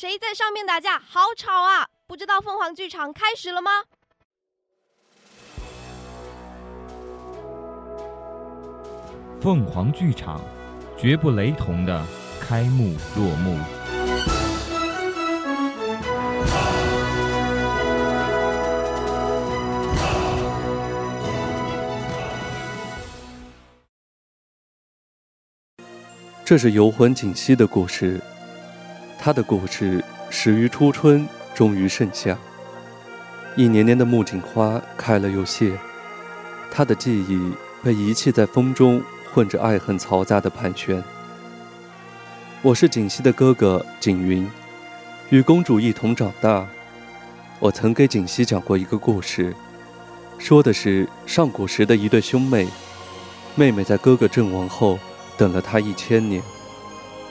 [0.00, 0.98] 谁在上面打架？
[0.98, 1.86] 好吵啊！
[2.06, 3.70] 不知道凤凰剧场开始了吗？
[9.42, 10.40] 凤凰剧场，
[10.96, 12.02] 绝不雷同的
[12.40, 13.58] 开幕落幕。
[26.42, 28.18] 这是游魂锦溪的故事。
[29.22, 32.34] 他的故事始于初春，终于盛夏。
[33.54, 35.78] 一年年的木槿花开了又谢，
[36.70, 37.52] 他的记忆
[37.84, 41.04] 被遗弃在风中，混着爱恨嘈杂的盘旋。
[42.62, 44.48] 我是锦溪的哥哥锦云，
[45.28, 46.66] 与公主一同长大。
[47.58, 49.54] 我曾给锦溪讲过一个故事，
[50.38, 52.66] 说的是上古时的一对兄妹，
[53.54, 54.98] 妹妹在哥哥阵亡后，
[55.36, 56.42] 等了他一千年，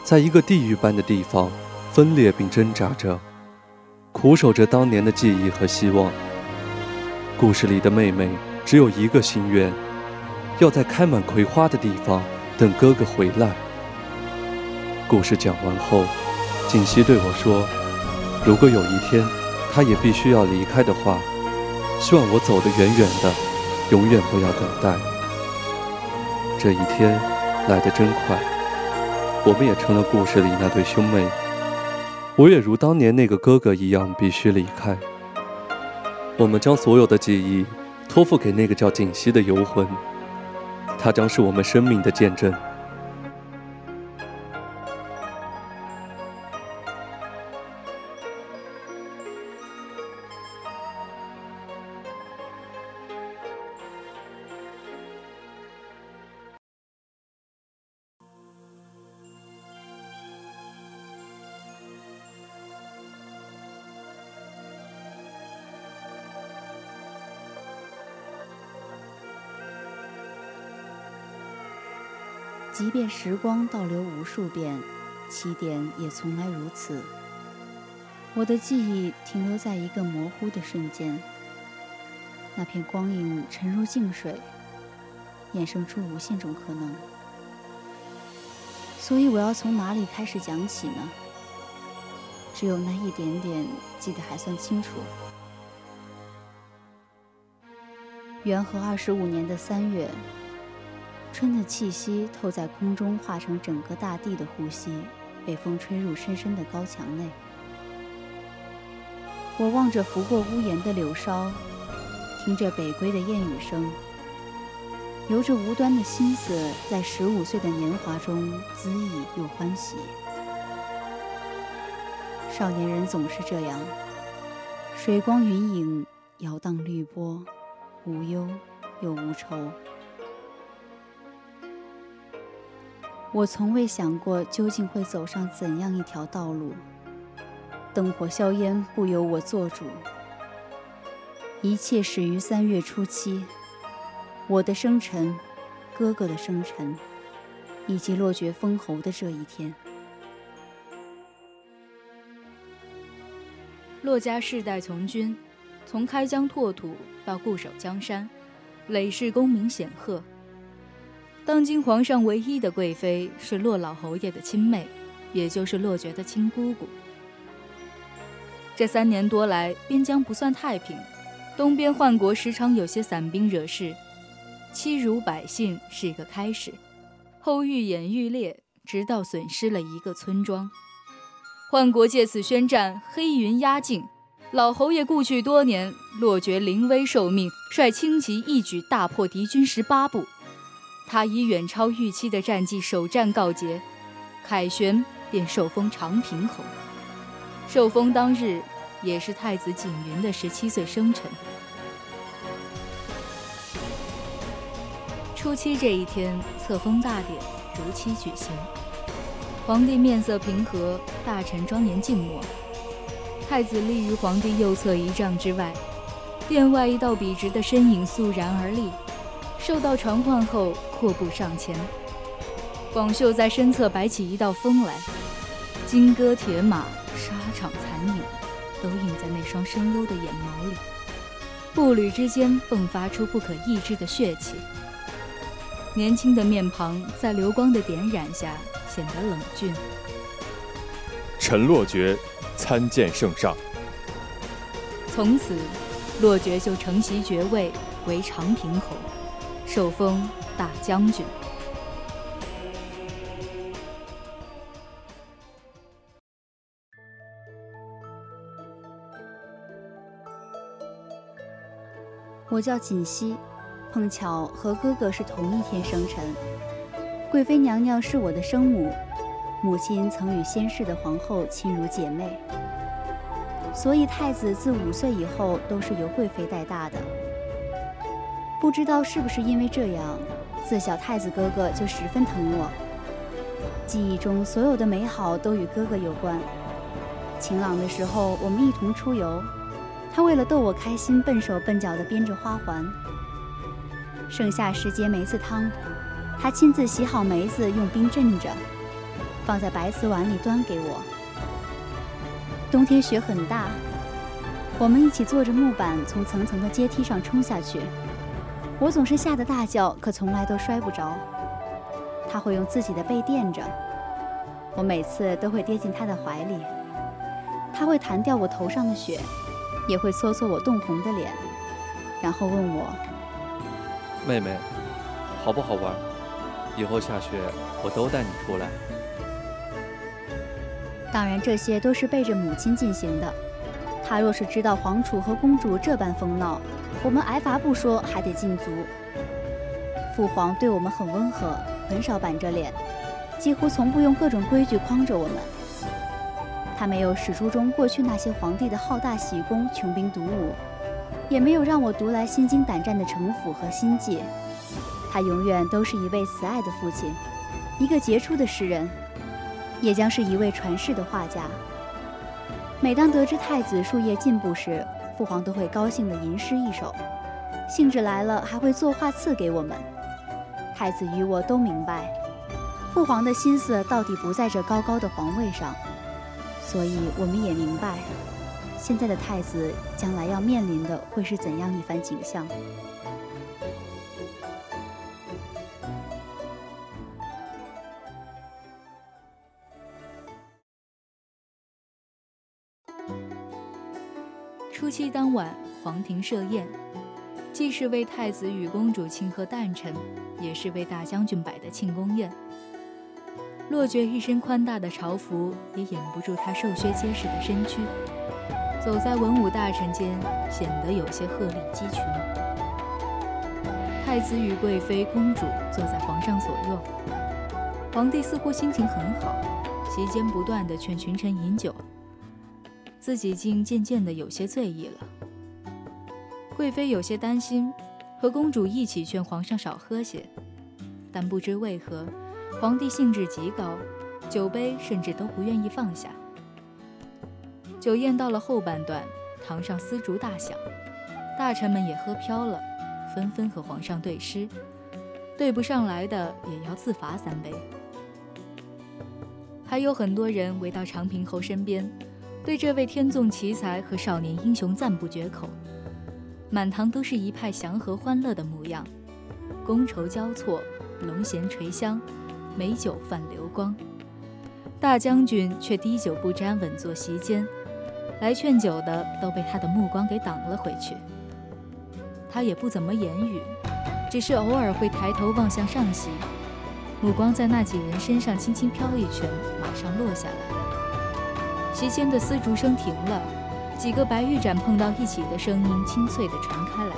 [0.04, 1.52] 在一个地狱般的地方。
[2.00, 3.20] 分裂并挣扎着，
[4.14, 6.10] 苦守着当年的记忆和希望。
[7.38, 8.30] 故事里的妹妹
[8.66, 9.70] 只有一个心愿，
[10.60, 12.24] 要在开满葵花的地方
[12.58, 13.52] 等哥哥回来。
[15.10, 16.06] 故事讲完后，
[16.70, 17.68] 锦溪对我说
[18.48, 19.22] ：“如果有一天，
[19.74, 21.18] 他也必须要离开的话，
[22.00, 23.30] 希望我走得远远的，
[23.92, 24.98] 永远不要等待。”
[26.58, 27.20] 这一天
[27.68, 28.40] 来得真快，
[29.44, 31.28] 我们也成了故事里那对兄妹。
[32.40, 34.98] 我也如当年那个哥哥一样，必须离开。
[36.38, 37.66] 我们将所有的记忆
[38.08, 39.86] 托付给那个叫锦溪的游魂，
[40.98, 42.50] 他将是我们生命的见证。
[72.80, 74.82] 即便时光倒流无数遍，
[75.30, 77.04] 起点也从来如此。
[78.34, 81.22] 我的记忆停留在一个模糊的瞬间，
[82.56, 84.40] 那片光影沉入静水，
[85.54, 86.90] 衍生出无限种可能。
[88.98, 91.10] 所以我要从哪里开始讲起呢？
[92.56, 93.68] 只有那一点点
[94.00, 94.92] 记得还算清楚。
[98.44, 100.10] 元和二十五年的三月。
[101.40, 104.92] 春的气息透在空中，化成整个大地的呼吸，
[105.46, 107.24] 被风吹入深深的高墙内。
[109.58, 111.50] 我望着拂过屋檐的柳梢，
[112.44, 113.90] 听着北归的燕语声，
[115.30, 119.96] 由着无端的心思，在十五岁的年华中恣意又欢喜。
[122.52, 123.80] 少年人总是这样，
[124.98, 126.06] 水光云影，
[126.40, 127.42] 摇荡绿波，
[128.04, 128.46] 无忧
[129.00, 129.72] 又无愁。
[133.32, 136.74] 我从未想过究竟会走上怎样一条道路。
[137.94, 139.86] 灯火硝烟不由我做主。
[141.62, 143.44] 一切始于三月初七，
[144.48, 145.38] 我的生辰，
[145.98, 146.98] 哥哥的生辰，
[147.86, 149.74] 以及落爵封侯的这一天。
[154.02, 155.38] 骆家世代从军，
[155.86, 158.28] 从开疆拓土到固守江山，
[158.88, 160.24] 累世功名显赫。
[161.46, 164.88] 当今皇上唯一的贵妃是洛老侯爷的亲妹，
[165.34, 166.88] 也就是洛爵的亲姑姑。
[168.76, 170.96] 这三年多来，边疆不算太平，
[171.58, 173.96] 东边宦国时常有些散兵惹事，
[174.72, 176.72] 欺辱百姓是一个开始，
[177.40, 180.70] 后愈演愈烈，直到损失了一个村庄。
[181.72, 184.04] 宦国借此宣战，黑云压境，
[184.52, 190.26] 老侯爷故去多年，洛爵临危受命，率轻骑一举大破敌军十八部。
[191.12, 193.82] 他以远超预期的战绩首战告捷，
[194.46, 196.64] 凯旋便受封长平侯。
[197.68, 198.62] 受封当日，
[199.02, 201.24] 也是太子景云的十七岁生辰。
[205.36, 207.40] 初七这一天，册封大典
[207.76, 208.52] 如期举行。
[209.66, 212.40] 皇帝面色平和，大臣庄严静默，
[213.50, 215.74] 太子立于皇帝右侧一丈之外，
[216.48, 218.92] 殿外一道笔直的身影肃然而立，
[219.60, 221.76] 受到传唤后阔步上前。
[222.92, 224.96] 广袖在身侧摆起一道风来，
[225.86, 226.86] 金戈铁马，
[227.16, 228.24] 沙场残影，
[228.82, 230.76] 都映在那双深幽的眼眸里。
[231.74, 234.56] 步履之间迸发出不可抑制的血气。
[235.94, 238.54] 年轻的面庞在流光的点染下
[238.94, 239.74] 显得冷峻。
[241.40, 242.18] 陈洛绝
[242.58, 243.56] 参见圣上。
[245.14, 245.56] 从此，
[246.22, 247.72] 洛绝就承袭爵位
[248.08, 248.96] 为长平侯，
[249.72, 250.28] 受封
[250.58, 251.24] 大将军。
[262.50, 263.38] 我叫锦溪，
[263.94, 266.26] 碰巧和哥哥是同一天生辰。
[267.30, 268.92] 贵妃娘娘是我的生母，
[269.62, 272.40] 母亲曾与先世的皇后亲如姐妹，
[273.72, 276.98] 所以太子自五岁以后都是由贵妃带大的。
[278.62, 280.04] 不知道是不是因为这样，
[280.68, 282.70] 自小太子哥哥就十分疼我，
[283.88, 286.38] 记忆中所有的美好都与哥哥有关。
[287.40, 289.42] 晴朗的时候，我们一同出游。
[290.14, 292.86] 他为了逗我开心，笨手笨脚地编着花环。
[294.30, 295.72] 盛夏时节梅子汤，
[296.38, 298.50] 他亲自洗好梅子，用冰镇着，
[299.46, 301.02] 放在白瓷碗里端给我。
[302.70, 303.68] 冬天雪很大，
[304.78, 307.80] 我们一起坐着木板从层层的阶梯上冲下去。
[308.80, 311.14] 我总是吓得大叫，可从来都摔不着。
[312.32, 313.62] 他会用自己的背垫着，
[314.76, 316.60] 我每次都会跌进他的怀里。
[317.74, 319.20] 他会弹掉我头上的雪。
[319.88, 321.32] 也会搓搓我冻红的脸，
[322.22, 322.86] 然后问我
[324.24, 324.56] ：“妹妹，
[325.44, 325.96] 好不好玩？
[326.78, 327.32] 以后下雪
[327.84, 328.68] 我都带你出来。”
[331.12, 333.34] 当然，这些都是背着母亲进行的。
[334.08, 336.62] 他若是知道皇储和公主这般疯闹，
[337.04, 338.66] 我们挨罚不说，还得禁足。
[340.16, 341.56] 父皇对我们很温和，
[341.88, 342.74] 很少板着脸，
[343.38, 345.38] 几乎从不用各种规矩框着我们。
[346.78, 350.54] 他没有史书中过去那些皇帝的好大喜功、穷兵黩武，
[351.30, 354.20] 也没有让我读来心惊胆战的城府和心计。
[355.12, 357.12] 他永远都是一位慈爱的父亲，
[357.80, 358.90] 一个杰出的诗人，
[359.82, 361.42] 也将是一位传世的画家。
[362.80, 364.86] 每当得知太子术业进步时，
[365.20, 366.96] 父皇都会高兴地吟诗一首，
[367.70, 369.78] 兴致来了还会作画赐给我们。
[370.74, 372.10] 太子与我都明白，
[372.94, 375.76] 父皇的心思到底不在这高高的皇位上。
[376.62, 377.98] 所以我们也明白，
[378.78, 382.48] 现在的太子将来要面临的会是怎样一番景象。
[395.00, 395.48] 初七当晚，
[395.82, 396.68] 皇庭设宴，
[397.54, 399.94] 既是为太子与公主庆贺诞辰，
[400.42, 402.30] 也是为大将军摆的庆功宴。
[403.70, 407.80] 洛绝一身宽大的朝服，也掩不住他瘦削结实的身躯，
[408.84, 410.10] 走在文武大臣间，
[410.52, 412.04] 显得有些鹤立鸡群。
[414.06, 416.78] 太子与贵妃、公主坐在皇上左右，
[417.94, 419.34] 皇帝似乎心情很好，
[419.90, 421.74] 席间不断地劝群臣饮酒，
[423.10, 425.08] 自己竟渐渐地有些醉意了。
[426.56, 427.74] 贵妃有些担心，
[428.22, 430.24] 和公主一起劝皇上少喝些，
[431.12, 432.06] 但不知为何。
[432.62, 433.76] 皇帝兴致极高，
[434.30, 436.10] 酒杯甚至都不愿意放下。
[437.80, 439.04] 酒宴到了后半段，
[439.44, 440.56] 堂上丝竹大响，
[441.36, 442.60] 大臣们也喝飘了，
[443.16, 444.48] 纷纷和皇上对诗，
[445.36, 447.52] 对不上来的也要自罚三杯。
[449.66, 451.92] 还有很多人围到长平侯身边，
[452.50, 455.48] 对这位天纵奇才和少年英雄赞不绝口，
[456.50, 458.84] 满堂都是一派祥和欢乐的模样，
[459.68, 460.60] 觥筹交错，
[461.02, 462.02] 龙涎垂香。
[462.58, 463.76] 美酒泛流光，
[464.80, 467.48] 大将军却滴酒不沾，稳坐席间。
[468.20, 470.96] 来劝酒的都被他的目光给挡了回去。
[472.32, 473.40] 他也不怎么言语，
[474.10, 476.10] 只是偶尔会抬头望向上席，
[477.00, 479.30] 目光在那几人身上轻轻飘一圈，
[479.62, 480.79] 马上落下来。
[481.74, 483.22] 席间的丝竹声停了，
[483.78, 486.96] 几个白玉盏碰到一起的声音清脆地传开来。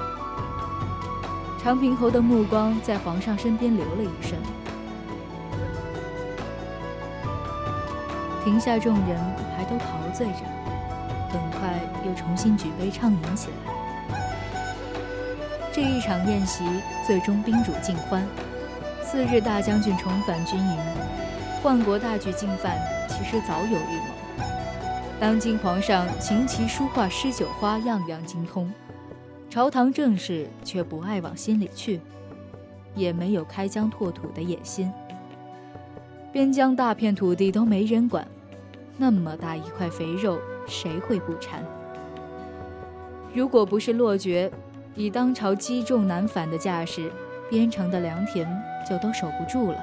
[1.62, 4.40] 长平侯的目光在皇上身边留了一瞬。
[8.44, 9.20] 庭下众人
[9.56, 10.40] 还都陶醉着，
[11.30, 13.74] 很快又重新举杯畅饮起来。
[15.72, 16.63] 这一场宴席
[17.06, 18.25] 最终宾主尽欢。
[19.04, 20.78] 次日，大将军重返军营，
[21.62, 22.75] 宦国大举进犯，
[23.08, 24.11] 其实早有预谋。
[25.22, 28.74] 当今皇上琴棋书画诗酒花样样精通，
[29.51, 32.01] 朝堂政事却不爱往心里去，
[32.96, 34.92] 也没有开疆拓土的野心。
[36.32, 38.28] 边疆大片土地都没人管，
[38.98, 41.63] 那么大一块肥肉，谁会不馋？
[43.32, 44.51] 如果不是洛绝
[44.96, 47.12] 以当朝积重难返的架势，
[47.48, 48.51] 边城的良田
[48.90, 49.78] 就都守不住了。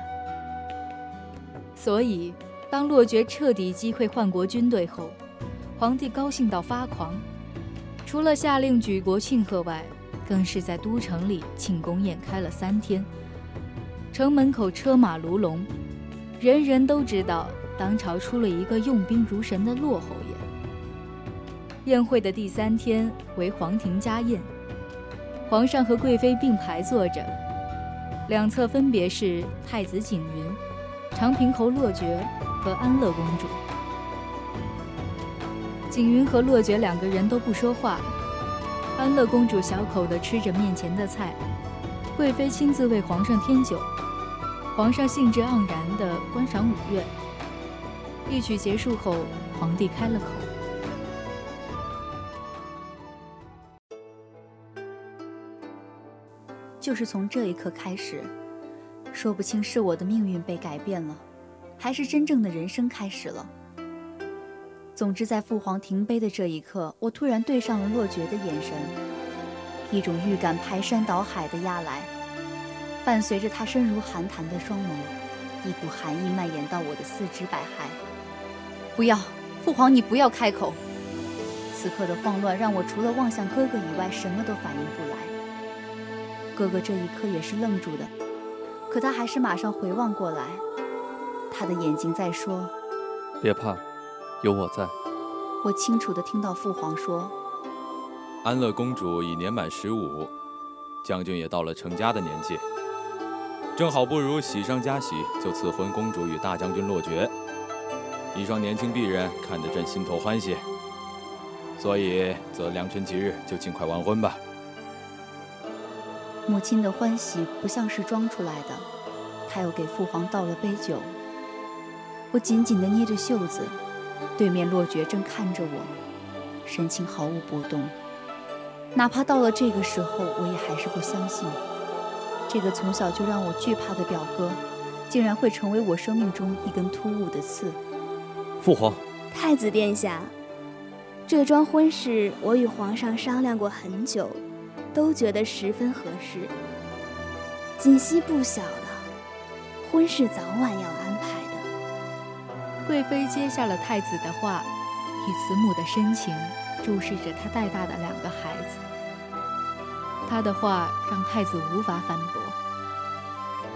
[1.76, 2.34] 所以，
[2.68, 5.08] 当洛绝彻底击溃叛国军队后，
[5.78, 7.14] 皇帝高兴到发狂，
[8.04, 9.80] 除了下令举国庆贺外，
[10.28, 13.04] 更是在都城里庆功宴开了三天，
[14.12, 15.64] 城门口车马如龙。
[16.40, 17.46] 人人都知道，
[17.78, 20.34] 当朝出了一个用兵如神的骆侯爷。
[21.84, 24.42] 宴会的第三天为皇庭家宴，
[25.48, 27.24] 皇上和贵妃并排坐着，
[28.28, 30.44] 两侧分别是太子景云、
[31.16, 32.18] 长平侯洛绝
[32.64, 33.46] 和安乐公主。
[35.90, 37.98] 景云和洛绝两个人都不说话，
[38.98, 41.34] 安乐公主小口地吃着面前的菜，
[42.16, 43.80] 贵妃亲自为皇上添酒。
[44.76, 47.02] 皇上兴致盎然地观赏舞乐。
[48.30, 49.16] 一曲结束后，
[49.58, 50.26] 皇帝开了口
[56.78, 58.22] ：“就是从这一刻开始，
[59.12, 61.16] 说不清是我的命运被改变了，
[61.76, 63.44] 还是真正的人生开始了。
[64.98, 68.72] 总之，在父皇停杯的这一刻，我突然对上了洛绝的眼神，
[69.92, 72.02] 一种预感排山倒海的压来。”
[73.06, 74.88] 伴随着他深如寒潭的双眸，
[75.64, 77.86] 一股寒意蔓延到我的四肢百骸。
[78.96, 79.16] 不要，
[79.64, 80.74] 父皇，你不要开口！
[81.76, 85.16] 此刻的慌乱让我除了望向哥哥以外，什么都反应不来。
[86.56, 88.04] 哥哥这一刻也是愣住的，
[88.90, 90.42] 可他还是马上回望过来，
[91.52, 92.68] 他的眼睛在说
[93.40, 93.76] ：“别怕，
[94.42, 94.88] 有我在。”
[95.64, 97.28] 我清楚地听到父皇说
[98.44, 100.28] ：“安乐公主已年满十五，
[101.04, 102.58] 将军也到了成家的年纪。”
[103.76, 107.30] 正好不如喜上加喜，就赐婚公主与大将军落爵。
[108.36, 110.56] 一双年轻璧人，看得朕心头欢喜。
[111.78, 114.36] 所以择良辰吉日，就尽快完婚吧。
[116.48, 118.70] 母亲的欢喜不像是装出来的，
[119.48, 120.96] 她又给父皇倒了杯酒。
[122.32, 123.62] 我紧紧地捏着袖子，
[124.36, 125.80] 对面洛绝正看着我，
[126.66, 127.82] 神情毫无波动。
[128.94, 131.46] 哪怕到了这个时候，我也还是不相信。
[132.48, 134.50] 这个从小就让我惧怕的表哥，
[135.10, 137.70] 竟然会成为我生命中一根突兀的刺。
[138.62, 138.94] 父皇，
[139.34, 140.20] 太子殿下，
[141.26, 144.30] 这桩婚事我与皇上商量过很久，
[144.94, 146.38] 都觉得十分合适。
[147.78, 148.88] 锦汐不小了，
[149.92, 151.47] 婚事早晚要安排的。
[152.88, 154.64] 贵妃接下了太子的话，
[155.28, 156.34] 以慈母的深情
[156.82, 158.78] 注视着他带大的两个孩子。
[160.26, 162.40] 他的话让太子无法反驳。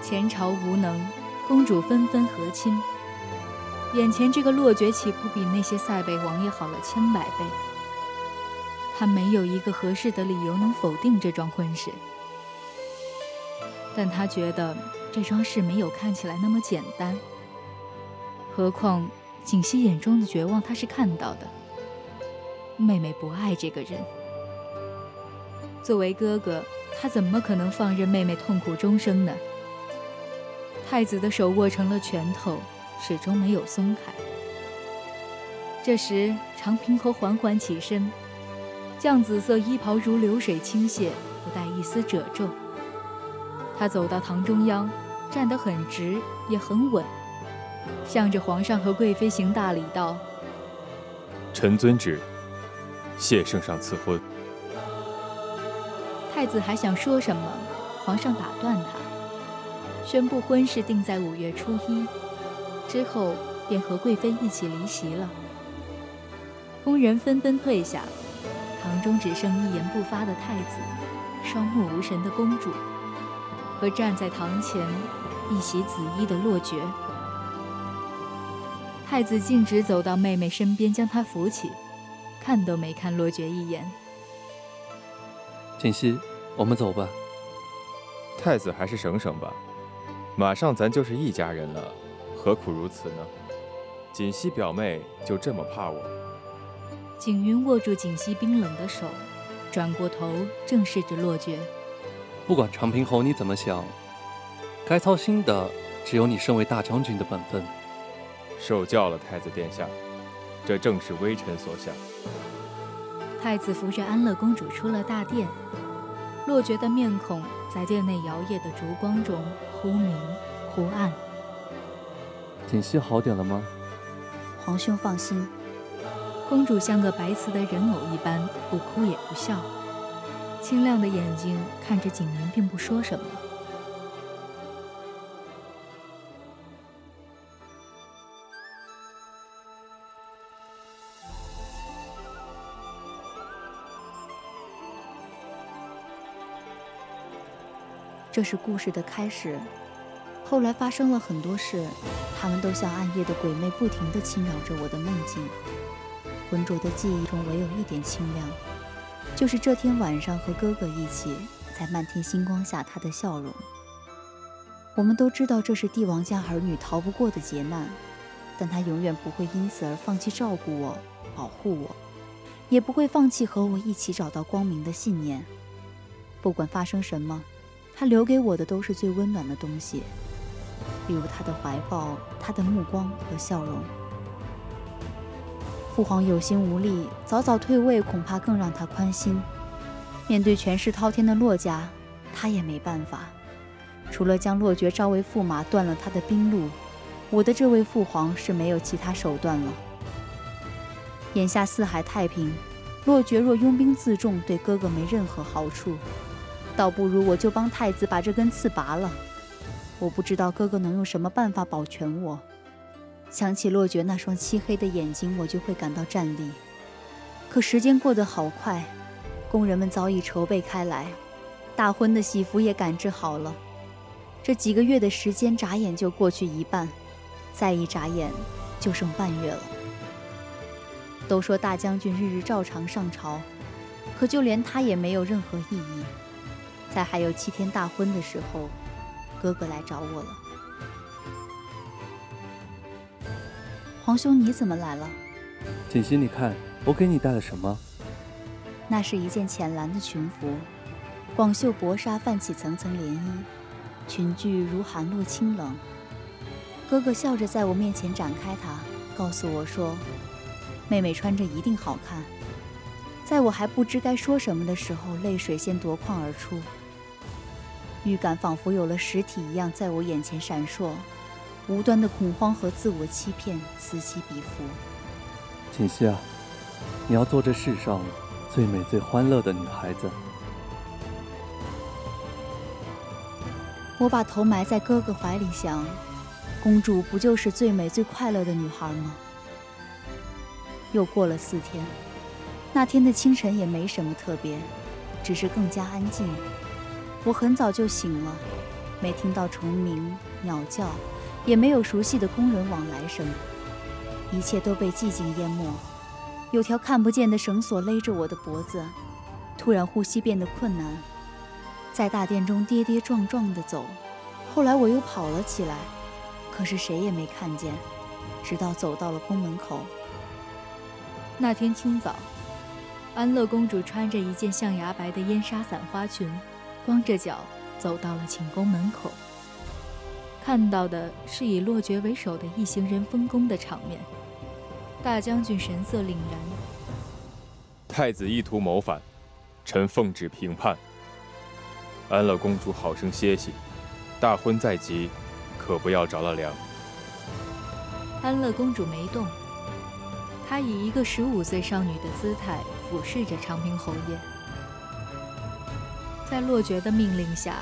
[0.02, 0.98] 前朝无能，
[1.46, 2.74] 公主纷纷和亲。
[3.92, 7.44] 眼前这个洛绝岂不比那些塞北王爷好了千百倍？
[8.98, 11.92] 他没有一个合适的理由能否定这桩婚事。
[13.94, 14.74] 但他觉得
[15.12, 17.14] 这桩事没有看起来那么简单。
[18.54, 19.08] 何况
[19.44, 21.48] 锦溪眼中的绝望，他是看到的。
[22.76, 23.92] 妹妹不爱这个人。
[25.82, 26.62] 作为哥哥，
[27.00, 29.32] 他怎么可能放任妹妹痛苦终生呢？
[30.88, 32.58] 太子的手握成了拳头，
[33.00, 34.12] 始终没有松开。
[35.82, 38.10] 这时，长平侯缓缓起身，
[39.00, 41.08] 绛紫色衣袍如流水倾泻，
[41.44, 42.46] 不带一丝褶皱。
[43.78, 44.88] 他走到堂中央，
[45.30, 46.16] 站得很直，
[46.48, 47.04] 也很稳，
[48.06, 50.16] 向着皇上和贵妃行大礼道
[51.52, 52.18] ：“臣遵旨，
[53.18, 54.20] 谢圣上赐婚。”
[56.34, 57.42] 太子还想说什么，
[58.04, 62.06] 皇上打断他，宣布婚事定在五月初一，
[62.88, 63.34] 之后
[63.68, 65.28] 便和贵妃一起离席了。
[66.82, 68.02] 宫人纷纷退下，
[68.82, 70.78] 堂中只剩一言不发的太子，
[71.44, 72.70] 双目无神的公主，
[73.78, 74.80] 和站在堂前
[75.50, 76.76] 一袭紫衣的洛绝。
[79.12, 81.70] 太子径直走到妹妹身边，将她扶起，
[82.40, 83.84] 看都没看洛绝一眼。
[85.78, 86.18] 锦溪，
[86.56, 87.06] 我们走吧。
[88.38, 89.52] 太子还是省省吧，
[90.34, 91.92] 马上咱就是一家人了，
[92.34, 93.16] 何苦如此呢？
[94.14, 96.02] 锦溪表妹就这么怕我？
[97.18, 99.04] 景云握住锦溪冰冷的手，
[99.70, 100.32] 转过头
[100.64, 101.58] 正视着洛绝。
[102.46, 103.84] 不管长平侯你怎么想，
[104.86, 105.70] 该操心的
[106.02, 107.62] 只有你身为大将军的本分。
[108.62, 109.88] 受教了，太子殿下。
[110.64, 111.92] 这正是微臣所想。
[113.42, 115.48] 太子扶着安乐公主出了大殿，
[116.46, 117.42] 洛绝的面孔
[117.74, 119.42] 在殿内摇曳的烛光中
[119.72, 120.16] 忽明
[120.70, 121.12] 忽暗。
[122.68, 123.60] 锦溪好点了吗？
[124.64, 125.44] 皇兄放心，
[126.48, 129.56] 公主像个白瓷的人偶一般，不哭也不笑，
[130.62, 133.24] 清亮的眼睛看着景明，并不说什么。
[148.32, 149.60] 这是故事的开始，
[150.42, 151.86] 后来发生了很多事，
[152.40, 155.46] 他们都像暗夜的鬼魅，不停地侵扰着我的梦境。
[156.50, 158.48] 浑浊的记忆中，唯有一点清亮，
[159.36, 161.36] 就是这天晚上和哥哥一起，
[161.78, 163.52] 在漫天星光下，他的笑容。
[164.94, 167.86] 我们都知道这是帝王家儿女逃不过的劫难，
[168.58, 170.96] 但他永远不会因此而放弃照顾我、
[171.36, 171.94] 保护我，
[172.70, 175.44] 也不会放弃和我一起找到光明的信念。
[176.40, 177.42] 不管发生什么。
[178.02, 180.02] 他留给我的都是最温暖的东西，
[181.06, 183.78] 比如他的怀抱、他的目光和笑容。
[185.94, 189.40] 父皇有心无力，早早退位恐怕更让他宽心。
[190.26, 191.88] 面对权势滔天的洛家，
[192.34, 193.20] 他也没办法，
[194.10, 196.68] 除了将洛绝招为驸马，断了他的兵路，
[197.30, 199.72] 我的这位父皇是没有其他手段了。
[201.34, 202.52] 眼下四海太平，
[203.04, 205.96] 洛绝若拥兵自重，对哥哥没任何好处。
[206.76, 209.10] 倒不如我就帮太子把这根刺拔了。
[209.98, 212.38] 我不知道哥哥能用什么办法保全我。
[213.30, 216.50] 想起洛绝那双漆黑的眼睛，我就会感到战栗。
[217.48, 218.84] 可时间过得好快，
[219.50, 221.06] 工人们早已筹备开来，
[221.76, 223.54] 大婚的喜服也赶制好了。
[224.42, 226.88] 这几个月的时间眨眼就过去一半，
[227.54, 228.30] 再一眨眼
[228.80, 229.62] 就剩半月了。
[231.28, 233.40] 都说大将军日日照常上朝，
[234.18, 236.04] 可就连他也没有任何意义。
[236.94, 238.68] 在还有七天大婚的时候，
[239.40, 240.28] 哥哥来找我了。
[244.04, 245.08] 皇兄，你怎么来了？
[245.88, 247.78] 锦溪，你看我给你带了什么？
[248.88, 250.54] 那是一件浅蓝的裙服，
[251.34, 253.18] 广袖薄纱泛起层层涟漪，
[254.06, 255.74] 裙裾如寒露清冷。
[256.90, 258.78] 哥哥笑着在我面前展开它，
[259.16, 259.96] 告诉我说
[260.90, 262.22] ：“妹妹穿着一定好看。”
[263.24, 266.60] 在我还不知该说什么的时候，泪水先夺眶而出。
[268.04, 270.90] 预感仿佛有了实体一样，在我眼前闪烁，
[271.68, 274.64] 无端的恐慌和自我欺骗此起彼伏。
[275.76, 276.18] 锦溪啊，
[277.06, 278.00] 你要做这世上
[278.52, 280.10] 最美最欢乐的女孩子。
[283.98, 285.84] 我把头埋在哥哥怀里，想，
[286.60, 289.14] 公主不就是最美最快乐的女孩吗？
[290.90, 291.84] 又过了四天，
[292.72, 294.58] 那天的清晨也没什么特别，
[295.22, 296.26] 只是更加安静。
[297.24, 298.36] 我很早就醒了，
[299.00, 300.88] 没听到虫鸣、鸟叫，
[301.46, 303.24] 也没有熟悉的工人往来声，
[304.32, 305.64] 一切都被寂静淹没。
[306.50, 308.84] 有条看不见的绳索勒着我的脖子，
[309.56, 310.98] 突然呼吸变得困难，
[311.92, 313.84] 在大殿中跌跌撞撞地走。
[314.52, 315.76] 后来我又跑了起来，
[316.50, 317.72] 可是谁也没看见，
[318.42, 319.80] 直到走到了宫门口。
[321.38, 322.16] 那天清早，
[323.14, 326.28] 安乐公主穿着一件象牙白的烟纱伞花裙。
[326.84, 327.38] 光着脚
[327.78, 329.10] 走到了寝宫门口，
[330.44, 334.00] 看到的是以洛绝为首的一行人分工的场面。
[335.02, 336.40] 大将军神色凛然。
[337.88, 339.00] 太子意图谋反，
[339.64, 340.76] 臣奉旨平叛。
[342.08, 343.52] 安乐公主好生歇息，
[344.20, 345.08] 大婚在即，
[345.58, 346.52] 可不要着了凉。
[348.22, 349.26] 安乐公主没动，
[350.48, 354.31] 她以一个十五岁少女的姿态俯视着长平侯爷。
[356.32, 357.56] 在洛绝的命令下，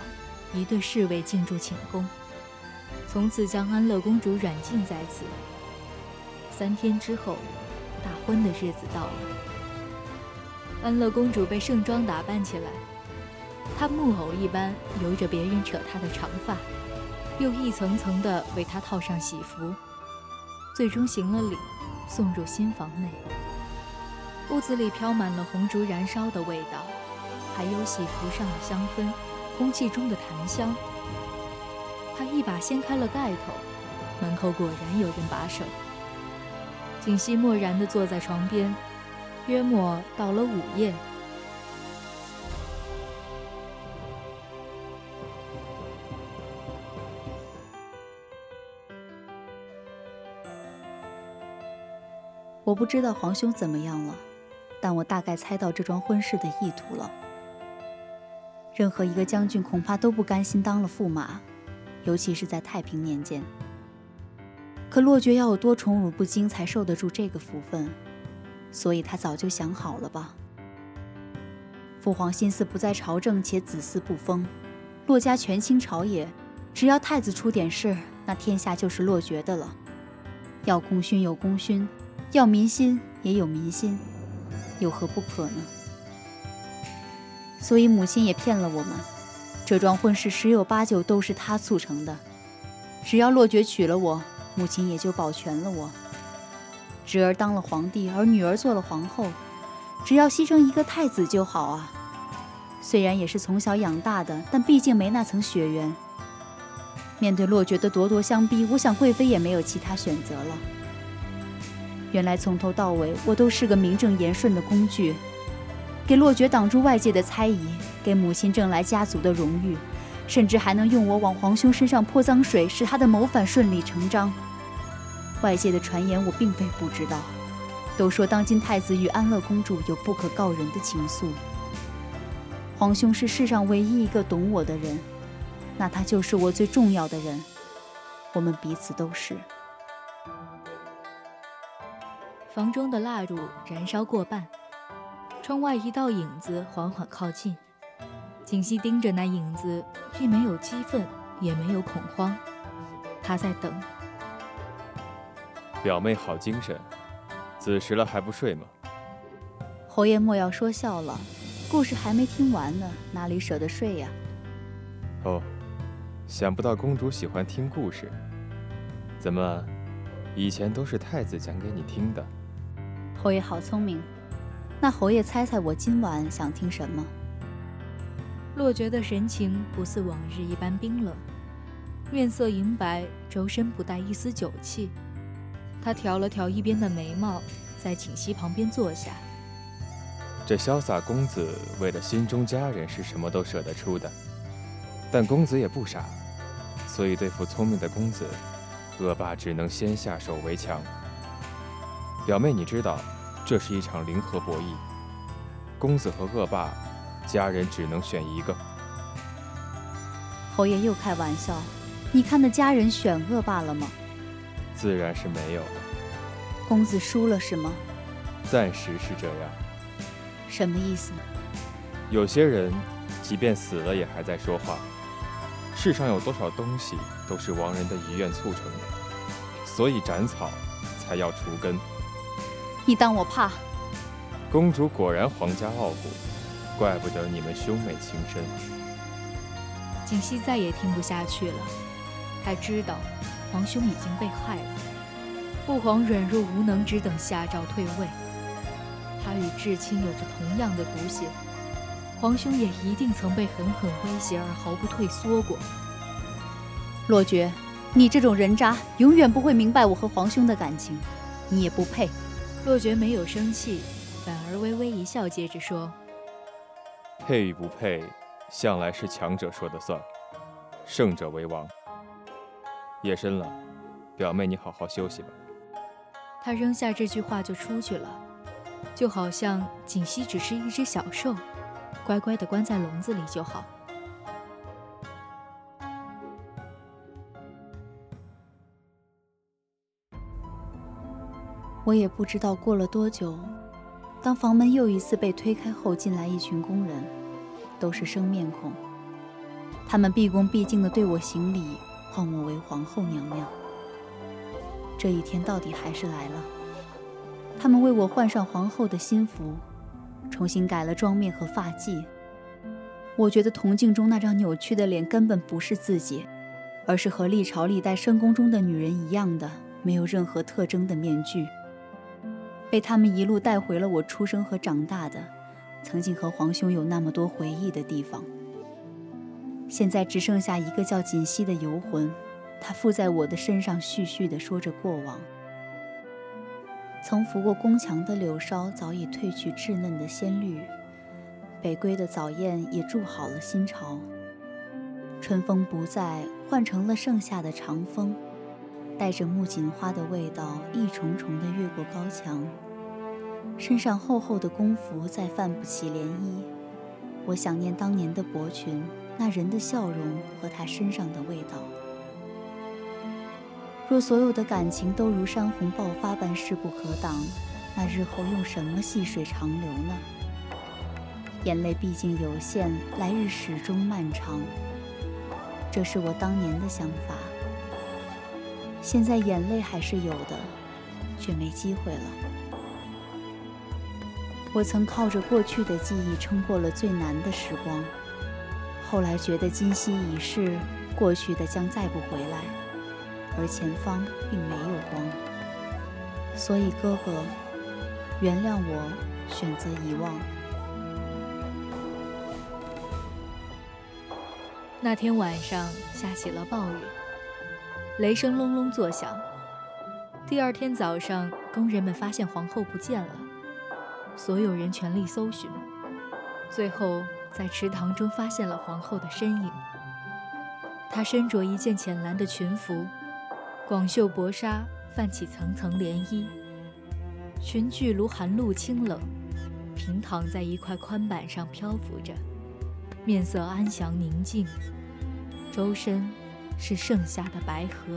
[0.54, 2.06] 一队侍卫进驻寝宫，
[3.08, 5.24] 从此将安乐公主软禁在此。
[6.56, 7.34] 三天之后，
[8.04, 9.12] 大婚的日子到了。
[10.84, 12.70] 安乐公主被盛装打扮起来，
[13.76, 16.56] 她木偶一般由着别人扯她的长发，
[17.40, 19.74] 又一层层地为她套上喜服，
[20.76, 21.56] 最终行了礼，
[22.08, 23.10] 送入新房内。
[24.48, 26.86] 屋子里飘满了红烛燃烧的味道。
[27.60, 29.06] 还有喜服上的香氛，
[29.58, 30.74] 空气中的檀香。
[32.16, 33.52] 他一把掀开了盖头，
[34.22, 35.62] 门口果然有人把守。
[37.04, 38.74] 景熙默然地坐在床边，
[39.46, 40.94] 约莫到了午夜。
[52.64, 54.14] 我不知道皇兄怎么样了，
[54.80, 57.10] 但我大概猜到这桩婚事的意图了。
[58.74, 61.40] 任何一个将军恐怕都不甘心当了驸马，
[62.04, 63.42] 尤其是在太平年间。
[64.88, 67.88] 可洛绝要有多宠辱不惊才受得住这个福分？
[68.72, 70.34] 所以他早就想好了吧。
[72.00, 74.46] 父皇心思不在朝政，且子嗣不丰，
[75.06, 76.28] 洛家权倾朝野，
[76.72, 79.74] 只要太子出点事，那天下就是洛绝的了。
[80.64, 81.88] 要功勋有功勋，
[82.32, 83.98] 要民心也有民心，
[84.78, 85.62] 有何不可呢？
[87.60, 88.92] 所以母亲也骗了我们，
[89.66, 92.16] 这桩婚事十有八九都是她促成的。
[93.04, 94.22] 只要洛绝娶了我，
[94.54, 95.90] 母亲也就保全了我。
[97.06, 99.26] 侄儿当了皇帝，而女儿做了皇后，
[100.04, 101.92] 只要牺牲一个太子就好啊。
[102.80, 105.92] 虽然也是从小养大的，但毕竟没那层血缘。
[107.18, 110.56] 面对洛绝的咄咄相逼，我想贵妃也没有其他选择了。
[112.12, 115.14] 原来从头到尾，我都是个名正言顺的工具。
[116.10, 117.68] 给洛绝挡住外界的猜疑，
[118.02, 119.78] 给母亲挣来家族的荣誉，
[120.26, 124.32] 甚至还能用我往皇兄身上泼脏水，使他的谋反顺理成章。
[125.40, 127.16] 外界的传言我并非不知道，
[127.96, 131.26] 都说当今太子与安乐公主有不可告人的情愫。
[132.76, 134.98] 皇兄是世上唯一一个懂我的人，
[135.78, 137.40] 那他就是我最重要的人。
[138.32, 139.36] 我们彼此都是。
[142.52, 144.44] 房中的蜡烛燃烧过半。
[145.50, 147.56] 窗外一道影子缓缓靠近，
[148.44, 151.04] 景熙盯着那影子，既没有激愤，
[151.40, 152.32] 也没有恐慌。
[153.20, 153.74] 他在等。
[155.82, 156.78] 表妹好精神，
[157.58, 158.64] 子时了还不睡吗？
[159.88, 161.18] 侯爷莫要说笑了，
[161.68, 164.08] 故事还没听完呢，哪里舍得睡呀？
[165.24, 165.42] 哦，
[166.28, 168.08] 想不到公主喜欢听故事。
[169.18, 169.64] 怎么，
[170.36, 172.24] 以前都是太子讲给你听的？
[173.20, 174.00] 侯爷好聪明。
[174.82, 177.04] 那侯爷猜猜我今晚想听什么？
[178.56, 181.14] 洛觉的神情不似往日一般冰冷，
[182.10, 184.88] 面色银白，周身不带一丝酒气。
[185.82, 187.42] 他挑了挑一边的眉毛，
[187.82, 189.10] 在景熙旁边坐下。
[190.46, 191.46] 这潇洒公子
[191.78, 194.10] 为了心中家人是什么都舍得出的，
[195.12, 196.06] 但公子也不傻，
[196.88, 198.24] 所以对付聪明的公子，
[198.98, 200.80] 恶霸只能先下手为强。
[202.26, 202.98] 表妹，你知道？
[203.50, 204.76] 这是一场零和博弈，
[205.76, 206.70] 公子和恶霸，
[207.26, 208.54] 家人只能选一个。
[210.54, 211.60] 侯爷又开玩笑，
[212.12, 213.88] 你看那家人选恶霸了吗？
[214.76, 215.62] 自然是没有。
[216.68, 217.72] 公子输了是吗？
[218.48, 219.50] 暂时是这样。
[220.48, 221.10] 什么意思？
[222.08, 222.72] 有些人，
[223.20, 224.78] 即便死了也还在说话。
[225.74, 226.96] 世上有多少东西
[227.28, 230.48] 都是亡人的遗愿促成的，所以斩草
[231.00, 231.76] 才要除根。
[232.90, 233.52] 你当我怕？
[234.50, 236.08] 公主果然皇家傲骨，
[236.76, 238.42] 怪不得你们兄妹情深。
[240.04, 241.58] 景熙再也听不下去了，
[242.44, 242.96] 他知道
[243.52, 244.62] 皇兄已经被害了，
[245.64, 248.08] 父皇软弱无能，只等下诏退位。
[249.24, 251.26] 他与至亲有着同样的骨血，
[252.20, 255.56] 皇兄也一定曾被狠狠威胁而毫不退缩过。
[257.06, 257.52] 洛绝，
[257.94, 260.98] 你这种人渣永远不会明白我和皇兄的感情，
[261.48, 262.10] 你也不配。
[262.66, 263.80] 洛绝没有生气，
[264.24, 265.90] 反而微微一笑，接着说
[267.26, 268.04] ：“配与不配，
[268.50, 269.98] 向来是强者说的算，
[270.84, 271.66] 胜者为王。
[273.02, 273.50] 夜深了，
[274.14, 275.28] 表妹你好好休息吧。”
[276.44, 278.08] 他扔下这句话就出去了，
[278.94, 281.34] 就好像锦溪只是一只小兽，
[282.04, 283.64] 乖乖的关在笼子里就好。
[291.90, 293.36] 我也不知道过了多久，
[294.22, 297.02] 当房门又一次被推开后，进来一群工人，
[297.80, 298.70] 都是生面孔。
[299.88, 301.60] 他们毕恭毕敬地对我行礼，
[302.12, 303.44] 唤我为皇后娘娘。
[304.96, 306.34] 这一天到底还是来了。
[307.58, 309.56] 他们为我换上皇后的新服，
[310.30, 312.04] 重新改了妆面和发髻。
[313.16, 316.24] 我觉得铜镜中那张扭曲的脸根本不是自己，
[316.86, 319.50] 而是和历朝历代深宫中的女人一样的，
[319.82, 321.44] 没有任何特征的面具。
[322.70, 325.22] 被他们一路带回了我出生和长大的，
[325.82, 328.24] 曾经和皇兄有那么多回忆的地方。
[329.68, 332.10] 现在只剩下一个叫锦溪的游魂，
[332.60, 335.18] 他附在我的身上，絮絮地说着过往。
[337.02, 340.60] 曾拂过宫墙的柳梢早已褪去稚嫩的鲜绿，
[341.62, 343.98] 北归的早燕也筑好了新巢。
[345.20, 348.14] 春风不再，换成了盛夏的长风。
[349.00, 352.46] 带着木槿花的味道一重重的越过高墙，
[353.56, 356.42] 身上厚厚的工服再泛不起涟漪。
[357.24, 358.84] 我想念当年的薄裙，
[359.16, 361.56] 那人的笑容和他身上的味道。
[363.88, 367.24] 若所有的感情都如山洪爆发般势不可挡，
[367.74, 369.94] 那日后用什么细水长流呢？
[371.44, 374.38] 眼泪毕竟有限，来日始终漫长。
[375.72, 377.14] 这是我当年的想法。
[378.82, 380.36] 现在眼泪还是有的，
[381.18, 382.00] 却没机会了。
[384.52, 387.84] 我曾靠着过去的记忆撑过了最难的时光，
[388.90, 390.58] 后来觉得今夕已逝，
[390.96, 392.38] 过去的将再不回来，
[393.38, 395.04] 而前方并没有光。
[396.36, 397.22] 所以哥哥，
[398.20, 398.92] 原谅我
[399.28, 400.12] 选择遗忘。
[404.80, 406.78] 那天晚上下起了暴雨，
[408.00, 409.14] 雷声隆隆作响。
[410.26, 413.08] 第二天早上，工人们发现皇后不见了，
[414.16, 415.50] 所有人全力搜寻，
[416.48, 419.50] 最后在池塘中发现了皇后的身影。
[420.88, 422.86] 她身着一件浅蓝的裙服，
[423.68, 424.64] 广袖薄纱
[424.96, 426.24] 泛起层层涟漪，
[427.38, 428.98] 裙裾如寒露清冷，
[429.76, 432.14] 平躺在一块宽板上漂浮着。
[433.04, 434.46] 面色安详宁静，
[435.52, 436.10] 周身
[436.60, 437.94] 是盛夏的白荷。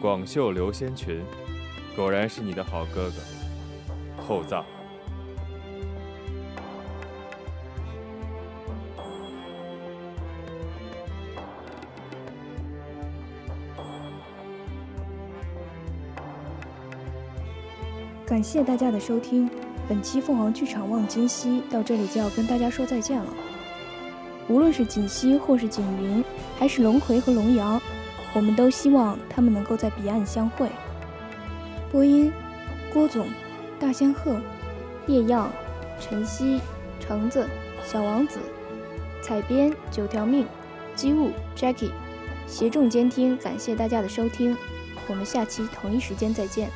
[0.00, 1.24] 广袖流仙裙，
[1.94, 4.62] 果然是你的好哥哥，厚葬。
[18.26, 19.48] 感谢大家的收听。
[19.88, 23.32] 本期凤凰剧场望今夕到这里就要跟大家说再见了。
[24.48, 26.24] 无论是锦溪或是锦云，
[26.58, 27.80] 还是龙葵和龙阳，
[28.32, 30.68] 我们都希望他们能够在彼岸相会。
[31.90, 32.32] 播音：
[32.92, 33.26] 郭总、
[33.80, 34.40] 大仙鹤、
[35.06, 35.50] 叶耀、
[36.00, 36.60] 晨曦、
[37.00, 37.48] 橙子、
[37.84, 38.38] 小王子。
[39.22, 40.46] 采编：九条命、
[40.94, 41.90] 机务 Jackie。
[42.46, 44.56] 协众监听，感谢大家的收听。
[45.08, 46.70] 我们下期同一时间再见。